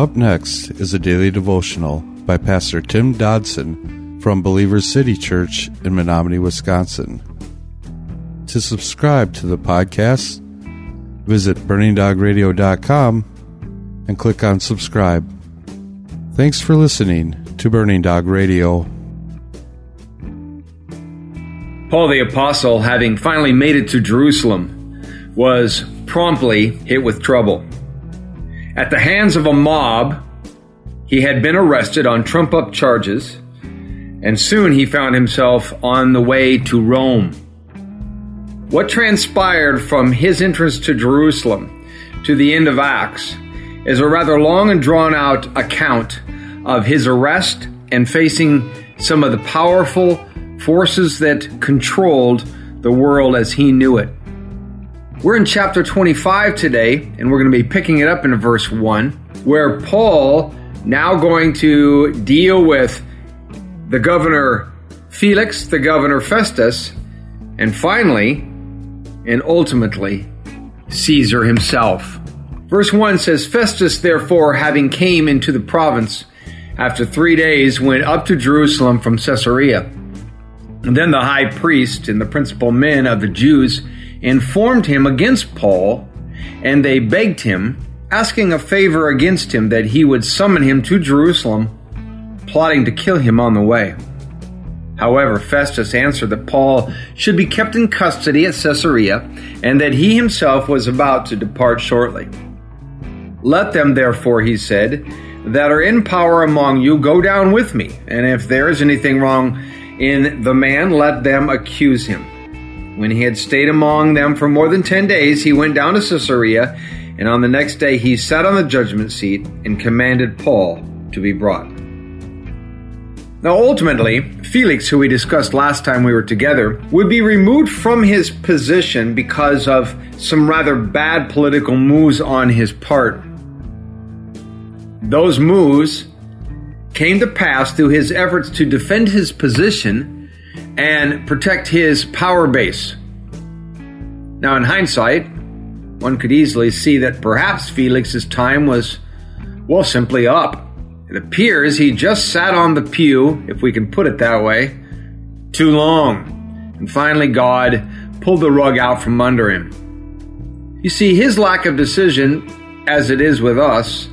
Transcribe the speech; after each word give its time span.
Up 0.00 0.16
next 0.16 0.70
is 0.80 0.94
a 0.94 0.98
daily 0.98 1.30
devotional 1.30 2.00
by 2.24 2.38
Pastor 2.38 2.80
Tim 2.80 3.12
Dodson 3.12 4.18
from 4.22 4.40
Believers 4.40 4.90
City 4.90 5.14
Church 5.14 5.68
in 5.84 5.94
Menominee, 5.94 6.38
Wisconsin. 6.38 7.22
To 8.46 8.62
subscribe 8.62 9.34
to 9.34 9.46
the 9.46 9.58
podcast, 9.58 10.40
visit 11.26 11.58
burningdogradio.com 11.58 14.04
and 14.08 14.18
click 14.18 14.42
on 14.42 14.58
subscribe. 14.58 15.30
Thanks 16.32 16.62
for 16.62 16.76
listening 16.76 17.36
to 17.58 17.68
Burning 17.68 18.00
Dog 18.00 18.26
Radio. 18.26 18.84
Paul 21.90 22.08
the 22.08 22.24
Apostle, 22.26 22.80
having 22.80 23.18
finally 23.18 23.52
made 23.52 23.76
it 23.76 23.88
to 23.88 24.00
Jerusalem, 24.00 25.02
was 25.36 25.84
promptly 26.06 26.70
hit 26.86 27.02
with 27.02 27.22
trouble. 27.22 27.66
At 28.80 28.88
the 28.88 28.98
hands 28.98 29.36
of 29.36 29.44
a 29.44 29.52
mob, 29.52 30.24
he 31.04 31.20
had 31.20 31.42
been 31.42 31.54
arrested 31.54 32.06
on 32.06 32.24
trump 32.24 32.54
up 32.54 32.72
charges, 32.72 33.34
and 33.62 34.40
soon 34.40 34.72
he 34.72 34.86
found 34.86 35.14
himself 35.14 35.74
on 35.84 36.14
the 36.14 36.20
way 36.22 36.56
to 36.56 36.80
Rome. 36.80 37.32
What 38.70 38.88
transpired 38.88 39.80
from 39.82 40.12
his 40.12 40.40
entrance 40.40 40.80
to 40.80 40.94
Jerusalem 40.94 41.86
to 42.24 42.34
the 42.34 42.54
end 42.54 42.68
of 42.68 42.78
Acts 42.78 43.36
is 43.84 44.00
a 44.00 44.08
rather 44.08 44.40
long 44.40 44.70
and 44.70 44.80
drawn 44.80 45.14
out 45.14 45.44
account 45.58 46.18
of 46.64 46.86
his 46.86 47.06
arrest 47.06 47.68
and 47.92 48.08
facing 48.08 48.66
some 48.96 49.22
of 49.22 49.30
the 49.30 49.44
powerful 49.44 50.26
forces 50.60 51.18
that 51.18 51.46
controlled 51.60 52.50
the 52.80 52.90
world 52.90 53.36
as 53.36 53.52
he 53.52 53.72
knew 53.72 53.98
it. 53.98 54.08
We're 55.22 55.36
in 55.36 55.44
chapter 55.44 55.82
25 55.82 56.54
today, 56.54 56.94
and 56.94 57.30
we're 57.30 57.38
going 57.38 57.52
to 57.52 57.62
be 57.62 57.68
picking 57.68 57.98
it 57.98 58.08
up 58.08 58.24
in 58.24 58.34
verse 58.36 58.70
1, 58.70 59.10
where 59.44 59.78
Paul, 59.82 60.54
now 60.86 61.14
going 61.16 61.52
to 61.56 62.14
deal 62.24 62.64
with 62.64 63.04
the 63.90 63.98
governor 63.98 64.72
Felix, 65.10 65.66
the 65.66 65.78
governor 65.78 66.22
Festus, 66.22 66.92
and 67.58 67.76
finally, 67.76 68.38
and 69.26 69.42
ultimately, 69.44 70.26
Caesar 70.88 71.44
himself. 71.44 72.18
Verse 72.68 72.90
1 72.90 73.18
says, 73.18 73.46
Festus, 73.46 74.00
therefore, 74.00 74.54
having 74.54 74.88
came 74.88 75.28
into 75.28 75.52
the 75.52 75.60
province, 75.60 76.24
after 76.78 77.04
three 77.04 77.36
days, 77.36 77.78
went 77.78 78.04
up 78.04 78.24
to 78.24 78.36
Jerusalem 78.36 78.98
from 78.98 79.18
Caesarea. 79.18 79.80
And 79.80 80.96
then 80.96 81.10
the 81.10 81.20
high 81.20 81.50
priest 81.50 82.08
and 82.08 82.18
the 82.18 82.24
principal 82.24 82.72
men 82.72 83.06
of 83.06 83.20
the 83.20 83.28
Jews 83.28 83.82
informed 84.22 84.86
him 84.86 85.06
against 85.06 85.54
Paul, 85.54 86.08
and 86.62 86.84
they 86.84 86.98
begged 86.98 87.40
him, 87.40 87.78
asking 88.10 88.52
a 88.52 88.58
favor 88.58 89.08
against 89.08 89.54
him 89.54 89.68
that 89.70 89.86
he 89.86 90.04
would 90.04 90.24
summon 90.24 90.62
him 90.62 90.82
to 90.82 90.98
Jerusalem, 90.98 92.38
plotting 92.46 92.84
to 92.84 92.92
kill 92.92 93.18
him 93.18 93.38
on 93.40 93.54
the 93.54 93.60
way. 93.62 93.94
However, 94.96 95.38
Festus 95.38 95.94
answered 95.94 96.28
that 96.30 96.46
Paul 96.46 96.92
should 97.14 97.36
be 97.36 97.46
kept 97.46 97.74
in 97.74 97.88
custody 97.88 98.44
at 98.44 98.54
Caesarea, 98.54 99.20
and 99.62 99.80
that 99.80 99.94
he 99.94 100.14
himself 100.14 100.68
was 100.68 100.86
about 100.86 101.26
to 101.26 101.36
depart 101.36 101.80
shortly. 101.80 102.28
Let 103.42 103.72
them, 103.72 103.94
therefore, 103.94 104.42
he 104.42 104.58
said, 104.58 105.06
that 105.46 105.70
are 105.70 105.80
in 105.80 106.04
power 106.04 106.42
among 106.42 106.82
you 106.82 106.98
go 106.98 107.22
down 107.22 107.52
with 107.52 107.74
me, 107.74 107.98
and 108.08 108.26
if 108.26 108.46
there 108.46 108.68
is 108.68 108.82
anything 108.82 109.20
wrong 109.20 109.58
in 109.98 110.42
the 110.42 110.52
man, 110.52 110.90
let 110.90 111.24
them 111.24 111.48
accuse 111.48 112.06
him. 112.06 112.29
When 112.96 113.10
he 113.10 113.22
had 113.22 113.38
stayed 113.38 113.68
among 113.68 114.14
them 114.14 114.36
for 114.36 114.48
more 114.48 114.68
than 114.68 114.82
ten 114.82 115.06
days, 115.06 115.42
he 115.42 115.52
went 115.52 115.74
down 115.74 115.94
to 115.94 116.00
Caesarea, 116.00 116.78
and 117.18 117.28
on 117.28 117.40
the 117.40 117.48
next 117.48 117.76
day 117.76 117.98
he 117.98 118.16
sat 118.16 118.44
on 118.46 118.54
the 118.54 118.64
judgment 118.64 119.12
seat 119.12 119.46
and 119.64 119.78
commanded 119.78 120.38
Paul 120.38 120.84
to 121.12 121.20
be 121.20 121.32
brought. 121.32 121.68
Now, 123.42 123.56
ultimately, 123.56 124.20
Felix, 124.42 124.86
who 124.88 124.98
we 124.98 125.08
discussed 125.08 125.54
last 125.54 125.84
time 125.84 126.04
we 126.04 126.12
were 126.12 126.22
together, 126.22 126.82
would 126.90 127.08
be 127.08 127.22
removed 127.22 127.70
from 127.70 128.02
his 128.02 128.30
position 128.30 129.14
because 129.14 129.66
of 129.66 129.96
some 130.18 130.48
rather 130.48 130.76
bad 130.76 131.30
political 131.30 131.76
moves 131.76 132.20
on 132.20 132.50
his 132.50 132.72
part 132.72 133.22
those 135.10 135.40
moves 135.40 136.06
came 136.94 137.18
to 137.18 137.26
pass 137.26 137.72
through 137.72 137.88
his 137.88 138.12
efforts 138.12 138.50
to 138.50 138.64
defend 138.64 139.08
his 139.08 139.32
position 139.32 140.19
and 140.80 141.26
protect 141.26 141.68
his 141.68 142.06
power 142.06 142.46
base. 142.46 142.96
Now, 143.32 144.56
in 144.56 144.64
hindsight, 144.64 145.30
one 146.00 146.16
could 146.16 146.32
easily 146.32 146.70
see 146.70 146.96
that 146.98 147.20
perhaps 147.20 147.68
Felix's 147.68 148.24
time 148.24 148.66
was, 148.66 148.98
well, 149.68 149.84
simply 149.84 150.26
up. 150.26 150.66
It 151.10 151.16
appears 151.16 151.76
he 151.76 151.92
just 151.92 152.32
sat 152.32 152.54
on 152.54 152.72
the 152.72 152.80
pew, 152.80 153.44
if 153.46 153.60
we 153.60 153.72
can 153.72 153.90
put 153.90 154.06
it 154.06 154.16
that 154.18 154.42
way, 154.42 154.74
too 155.52 155.70
long. 155.72 156.74
And 156.78 156.90
finally, 156.90 157.28
God 157.28 157.86
pulled 158.22 158.40
the 158.40 158.50
rug 158.50 158.78
out 158.78 159.02
from 159.02 159.20
under 159.20 159.50
him. 159.50 160.80
You 160.82 160.88
see, 160.88 161.14
his 161.14 161.38
lack 161.38 161.66
of 161.66 161.76
decision, 161.76 162.48
as 162.88 163.10
it 163.10 163.20
is 163.20 163.42
with 163.42 163.58
us, 163.58 164.08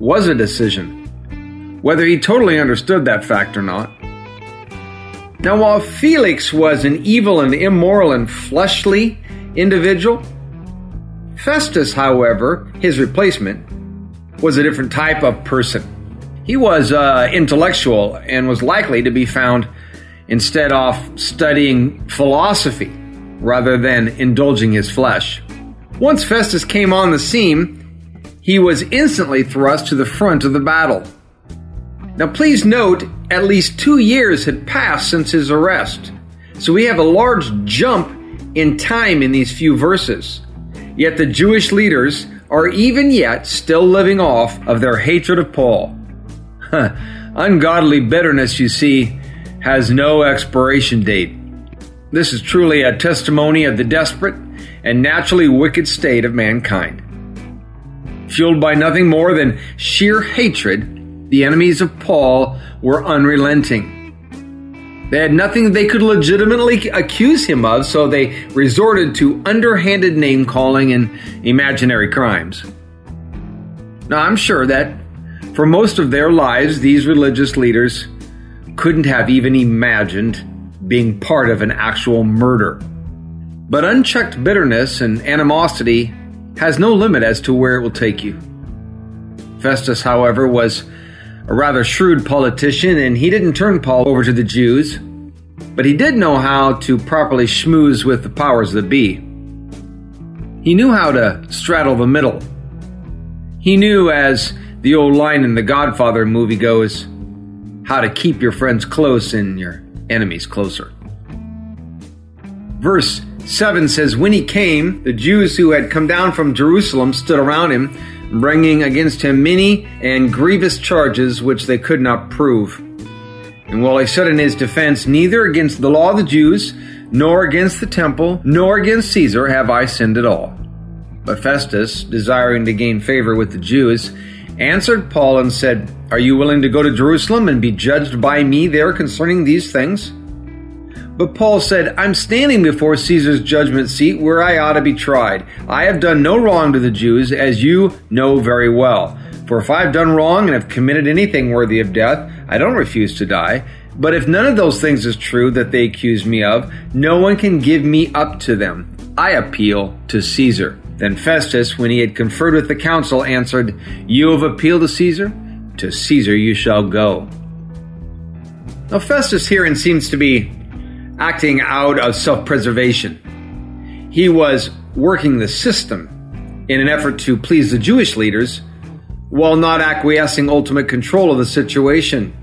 was 0.00 0.26
a 0.26 0.34
decision, 0.34 1.78
whether 1.80 2.04
he 2.04 2.18
totally 2.18 2.58
understood 2.58 3.04
that 3.04 3.24
fact 3.24 3.56
or 3.56 3.62
not. 3.62 3.92
Now, 5.40 5.60
while 5.60 5.80
Felix 5.80 6.52
was 6.52 6.84
an 6.84 7.04
evil 7.06 7.40
and 7.40 7.54
immoral 7.54 8.12
and 8.12 8.28
fleshly 8.28 9.18
individual, 9.54 10.22
Festus, 11.36 11.92
however, 11.92 12.70
his 12.80 12.98
replacement, 12.98 13.64
was 14.42 14.56
a 14.56 14.62
different 14.64 14.90
type 14.90 15.22
of 15.22 15.44
person. 15.44 15.82
He 16.44 16.56
was 16.56 16.92
uh, 16.92 17.28
intellectual 17.32 18.16
and 18.16 18.48
was 18.48 18.62
likely 18.62 19.02
to 19.02 19.10
be 19.10 19.26
found 19.26 19.68
instead 20.26 20.72
of 20.72 20.96
studying 21.20 22.08
philosophy 22.08 22.90
rather 23.40 23.78
than 23.78 24.08
indulging 24.08 24.72
his 24.72 24.90
flesh. 24.90 25.42
Once 26.00 26.24
Festus 26.24 26.64
came 26.64 26.92
on 26.92 27.10
the 27.12 27.18
scene, 27.18 27.84
he 28.40 28.58
was 28.58 28.82
instantly 28.82 29.44
thrust 29.44 29.86
to 29.88 29.94
the 29.94 30.06
front 30.06 30.42
of 30.44 30.52
the 30.52 30.60
battle. 30.60 31.04
Now, 32.18 32.26
please 32.26 32.64
note, 32.64 33.04
at 33.30 33.44
least 33.44 33.78
two 33.78 33.98
years 33.98 34.44
had 34.44 34.66
passed 34.66 35.08
since 35.08 35.30
his 35.30 35.52
arrest, 35.52 36.10
so 36.58 36.72
we 36.72 36.86
have 36.86 36.98
a 36.98 37.04
large 37.04 37.48
jump 37.64 38.10
in 38.56 38.76
time 38.76 39.22
in 39.22 39.30
these 39.30 39.56
few 39.56 39.76
verses. 39.76 40.40
Yet 40.96 41.16
the 41.16 41.26
Jewish 41.26 41.70
leaders 41.70 42.26
are 42.50 42.66
even 42.66 43.12
yet 43.12 43.46
still 43.46 43.86
living 43.86 44.18
off 44.18 44.58
of 44.66 44.80
their 44.80 44.96
hatred 44.96 45.38
of 45.38 45.52
Paul. 45.52 45.96
Ungodly 46.72 48.00
bitterness, 48.00 48.58
you 48.58 48.68
see, 48.68 49.16
has 49.60 49.92
no 49.92 50.24
expiration 50.24 51.04
date. 51.04 51.36
This 52.10 52.32
is 52.32 52.42
truly 52.42 52.82
a 52.82 52.98
testimony 52.98 53.62
of 53.62 53.76
the 53.76 53.84
desperate 53.84 54.34
and 54.82 55.02
naturally 55.02 55.46
wicked 55.46 55.86
state 55.86 56.24
of 56.24 56.34
mankind. 56.34 57.00
Fueled 58.26 58.60
by 58.60 58.74
nothing 58.74 59.08
more 59.08 59.34
than 59.34 59.60
sheer 59.76 60.20
hatred, 60.20 60.97
the 61.28 61.44
enemies 61.44 61.80
of 61.80 61.98
Paul 62.00 62.58
were 62.82 63.04
unrelenting. 63.04 63.96
They 65.10 65.18
had 65.18 65.32
nothing 65.32 65.72
they 65.72 65.86
could 65.86 66.02
legitimately 66.02 66.88
accuse 66.88 67.46
him 67.46 67.64
of, 67.64 67.86
so 67.86 68.08
they 68.08 68.44
resorted 68.48 69.14
to 69.16 69.42
underhanded 69.46 70.16
name 70.16 70.44
calling 70.44 70.92
and 70.92 71.18
imaginary 71.44 72.10
crimes. 72.10 72.62
Now, 74.08 74.18
I'm 74.18 74.36
sure 74.36 74.66
that 74.66 74.98
for 75.54 75.66
most 75.66 75.98
of 75.98 76.10
their 76.10 76.30
lives, 76.30 76.80
these 76.80 77.06
religious 77.06 77.56
leaders 77.56 78.06
couldn't 78.76 79.06
have 79.06 79.28
even 79.30 79.56
imagined 79.56 80.44
being 80.86 81.18
part 81.20 81.50
of 81.50 81.62
an 81.62 81.70
actual 81.70 82.22
murder. 82.24 82.74
But 83.70 83.84
unchecked 83.84 84.42
bitterness 84.42 85.00
and 85.00 85.20
animosity 85.22 86.14
has 86.58 86.78
no 86.78 86.94
limit 86.94 87.22
as 87.22 87.40
to 87.42 87.54
where 87.54 87.76
it 87.76 87.82
will 87.82 87.90
take 87.90 88.22
you. 88.22 88.38
Festus, 89.60 90.02
however, 90.02 90.46
was 90.46 90.84
a 91.48 91.54
rather 91.54 91.82
shrewd 91.82 92.26
politician, 92.26 92.98
and 92.98 93.16
he 93.16 93.30
didn't 93.30 93.54
turn 93.54 93.80
Paul 93.80 94.06
over 94.06 94.22
to 94.22 94.32
the 94.32 94.44
Jews, 94.44 94.98
but 95.74 95.86
he 95.86 95.96
did 95.96 96.14
know 96.14 96.36
how 96.36 96.74
to 96.74 96.98
properly 96.98 97.46
schmooze 97.46 98.04
with 98.04 98.22
the 98.22 98.28
powers 98.28 98.72
that 98.72 98.90
be. 98.90 99.14
He 100.62 100.74
knew 100.74 100.92
how 100.92 101.10
to 101.10 101.46
straddle 101.50 101.96
the 101.96 102.06
middle. 102.06 102.42
He 103.60 103.78
knew, 103.78 104.10
as 104.10 104.52
the 104.82 104.94
old 104.94 105.16
line 105.16 105.42
in 105.42 105.54
the 105.54 105.62
Godfather 105.62 106.26
movie 106.26 106.56
goes, 106.56 107.08
how 107.86 108.02
to 108.02 108.10
keep 108.10 108.42
your 108.42 108.52
friends 108.52 108.84
close 108.84 109.32
and 109.32 109.58
your 109.58 109.82
enemies 110.10 110.46
closer. 110.46 110.92
Verse 112.80 113.22
7 113.46 113.88
says, 113.88 114.18
When 114.18 114.34
he 114.34 114.44
came, 114.44 115.02
the 115.02 115.14
Jews 115.14 115.56
who 115.56 115.70
had 115.70 115.90
come 115.90 116.06
down 116.06 116.32
from 116.32 116.54
Jerusalem 116.54 117.14
stood 117.14 117.38
around 117.38 117.72
him, 117.72 117.96
bringing 118.32 118.82
against 118.82 119.22
him 119.22 119.42
many 119.42 119.86
and 120.02 120.32
grievous 120.32 120.78
charges 120.78 121.42
which 121.42 121.66
they 121.66 121.78
could 121.78 122.00
not 122.00 122.30
prove. 122.30 122.78
And 123.68 123.82
while 123.82 123.98
he 123.98 124.06
said 124.06 124.28
in 124.28 124.38
his 124.38 124.54
defense, 124.54 125.06
Neither 125.06 125.44
against 125.44 125.80
the 125.80 125.90
law 125.90 126.10
of 126.10 126.16
the 126.16 126.22
Jews, 126.22 126.74
nor 127.10 127.44
against 127.44 127.80
the 127.80 127.86
temple, 127.86 128.40
nor 128.44 128.78
against 128.78 129.12
Caesar 129.12 129.48
have 129.48 129.70
I 129.70 129.86
sinned 129.86 130.18
at 130.18 130.26
all. 130.26 130.58
But 131.24 131.42
Festus, 131.42 132.04
desiring 132.04 132.64
to 132.64 132.72
gain 132.72 133.00
favor 133.00 133.34
with 133.34 133.52
the 133.52 133.58
Jews, 133.58 134.12
answered 134.58 135.10
Paul 135.10 135.38
and 135.38 135.52
said, 135.52 135.90
Are 136.10 136.18
you 136.18 136.36
willing 136.36 136.62
to 136.62 136.68
go 136.68 136.82
to 136.82 136.94
Jerusalem 136.94 137.48
and 137.48 137.60
be 137.60 137.72
judged 137.72 138.20
by 138.20 138.42
me 138.42 138.66
there 138.66 138.92
concerning 138.92 139.44
these 139.44 139.70
things? 139.72 140.12
But 141.18 141.34
Paul 141.34 141.60
said, 141.60 141.96
I'm 141.98 142.14
standing 142.14 142.62
before 142.62 142.96
Caesar's 142.96 143.40
judgment 143.40 143.90
seat 143.90 144.20
where 144.20 144.40
I 144.40 144.58
ought 144.58 144.74
to 144.74 144.80
be 144.80 144.94
tried. 144.94 145.44
I 145.68 145.82
have 145.82 145.98
done 145.98 146.22
no 146.22 146.36
wrong 146.36 146.72
to 146.72 146.78
the 146.78 146.92
Jews, 146.92 147.32
as 147.32 147.60
you 147.60 147.98
know 148.08 148.38
very 148.38 148.68
well. 148.68 149.18
For 149.48 149.58
if 149.58 149.68
I 149.68 149.82
have 149.82 149.92
done 149.92 150.12
wrong 150.12 150.44
and 150.44 150.54
have 150.54 150.68
committed 150.68 151.08
anything 151.08 151.50
worthy 151.50 151.80
of 151.80 151.92
death, 151.92 152.30
I 152.48 152.56
don't 152.56 152.76
refuse 152.76 153.18
to 153.18 153.26
die. 153.26 153.64
But 153.96 154.14
if 154.14 154.28
none 154.28 154.46
of 154.46 154.54
those 154.54 154.80
things 154.80 155.04
is 155.06 155.16
true 155.16 155.50
that 155.50 155.72
they 155.72 155.86
accuse 155.86 156.24
me 156.24 156.44
of, 156.44 156.72
no 156.94 157.18
one 157.18 157.36
can 157.36 157.58
give 157.58 157.82
me 157.82 158.12
up 158.14 158.38
to 158.40 158.54
them. 158.54 158.96
I 159.18 159.32
appeal 159.32 159.98
to 160.08 160.22
Caesar. 160.22 160.78
Then 160.98 161.16
Festus, 161.16 161.76
when 161.76 161.90
he 161.90 161.98
had 161.98 162.14
conferred 162.14 162.54
with 162.54 162.68
the 162.68 162.76
council, 162.76 163.24
answered, 163.24 163.76
You 164.06 164.30
have 164.30 164.44
appealed 164.44 164.82
to 164.82 164.88
Caesar? 164.88 165.32
To 165.78 165.90
Caesar 165.90 166.36
you 166.36 166.54
shall 166.54 166.84
go. 166.86 167.28
Now, 168.92 169.00
Festus 169.00 169.48
herein 169.48 169.74
seems 169.74 170.10
to 170.10 170.16
be 170.16 170.52
acting 171.18 171.60
out 171.60 171.98
of 171.98 172.14
self 172.14 172.44
preservation. 172.46 174.08
He 174.10 174.28
was 174.28 174.70
working 174.94 175.38
the 175.38 175.48
system 175.48 176.66
in 176.68 176.80
an 176.80 176.88
effort 176.88 177.18
to 177.20 177.36
please 177.36 177.70
the 177.70 177.78
Jewish 177.78 178.16
leaders 178.16 178.62
while 179.30 179.56
not 179.56 179.80
acquiescing 179.80 180.48
ultimate 180.48 180.88
control 180.88 181.30
of 181.30 181.38
the 181.38 181.46
situation. 181.46 182.34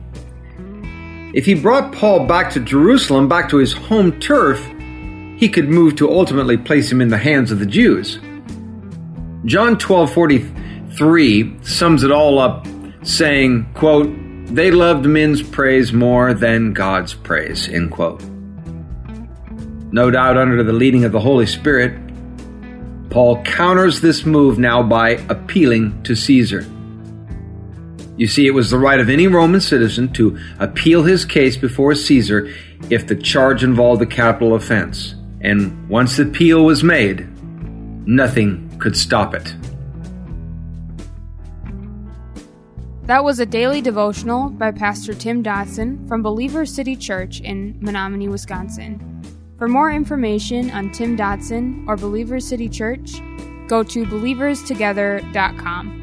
If 1.34 1.46
he 1.46 1.54
brought 1.54 1.94
Paul 1.94 2.26
back 2.28 2.52
to 2.52 2.60
Jerusalem, 2.60 3.28
back 3.28 3.50
to 3.50 3.58
his 3.58 3.74
home 3.74 4.20
turf, 4.20 4.64
he 5.38 5.50
could 5.50 5.68
move 5.68 5.96
to 5.98 6.10
ultimately 6.10 6.58
place 6.58 6.92
him 6.92 7.02
in 7.02 7.10
the 7.10 7.18
hands 7.18 7.52
of 7.52 7.60
the 7.60 7.66
Jews. 7.66 8.20
John 9.46 9.78
12:43 9.78 11.58
sums 11.62 12.04
it 12.04 12.12
all 12.12 12.40
up 12.40 12.68
saying, 13.04 13.66
quote, 13.74 14.10
"They 14.48 14.72
loved 14.72 15.06
men's 15.06 15.42
praise 15.42 15.92
more 15.92 16.34
than 16.34 16.74
God's 16.74 17.14
praise." 17.14 17.68
End 17.68 17.92
quote 17.92 18.24
no 19.96 20.12
doubt 20.12 20.36
under 20.38 20.62
the 20.62 20.74
leading 20.74 21.06
of 21.06 21.14
the 21.14 21.20
Holy 21.22 21.46
Spirit, 21.46 21.98
Paul 23.10 23.42
counters 23.44 24.02
this 24.02 24.26
move 24.26 24.60
now 24.60 24.84
by 24.84 25.12
appealing 25.30 26.04
to 26.04 26.16
Caesar. 26.16 26.68
You 28.18 28.28
see, 28.28 28.46
it 28.46 28.52
was 28.52 28.70
the 28.70 28.78
right 28.78 29.00
of 29.00 29.10
any 29.10 29.28
Roman 29.28 29.62
citizen 29.62 30.12
to 30.12 30.38
appeal 30.60 31.04
his 31.04 31.24
case 31.24 31.56
before 31.56 31.96
Caesar 31.96 32.54
if 32.90 33.08
the 33.08 33.16
charge 33.16 33.64
involved 33.64 34.02
a 34.02 34.06
capital 34.06 34.56
offense. 34.56 35.16
And 35.40 35.88
once 35.88 36.18
the 36.18 36.24
appeal 36.24 36.66
was 36.66 36.84
made, 36.84 37.26
nothing 38.06 38.78
could 38.80 38.98
stop 38.98 39.34
it. 39.34 39.56
That 43.04 43.24
was 43.24 43.40
a 43.40 43.46
daily 43.46 43.82
devotional 43.82 44.50
by 44.50 44.72
Pastor 44.72 45.14
Tim 45.14 45.42
Dodson 45.42 46.06
from 46.06 46.22
Believer 46.22 46.66
City 46.66 46.98
Church 46.98 47.40
in 47.40 47.78
Menominee, 47.80 48.28
Wisconsin. 48.28 49.15
For 49.58 49.68
more 49.70 49.92
information 49.92 50.70
on 50.72 50.92
Tim 50.92 51.16
Dodson 51.16 51.86
or 51.88 51.96
Believers 51.96 52.46
City 52.46 52.68
Church, 52.68 53.22
go 53.68 53.84
to 53.84 54.06
believerstogether.com. 54.06 56.02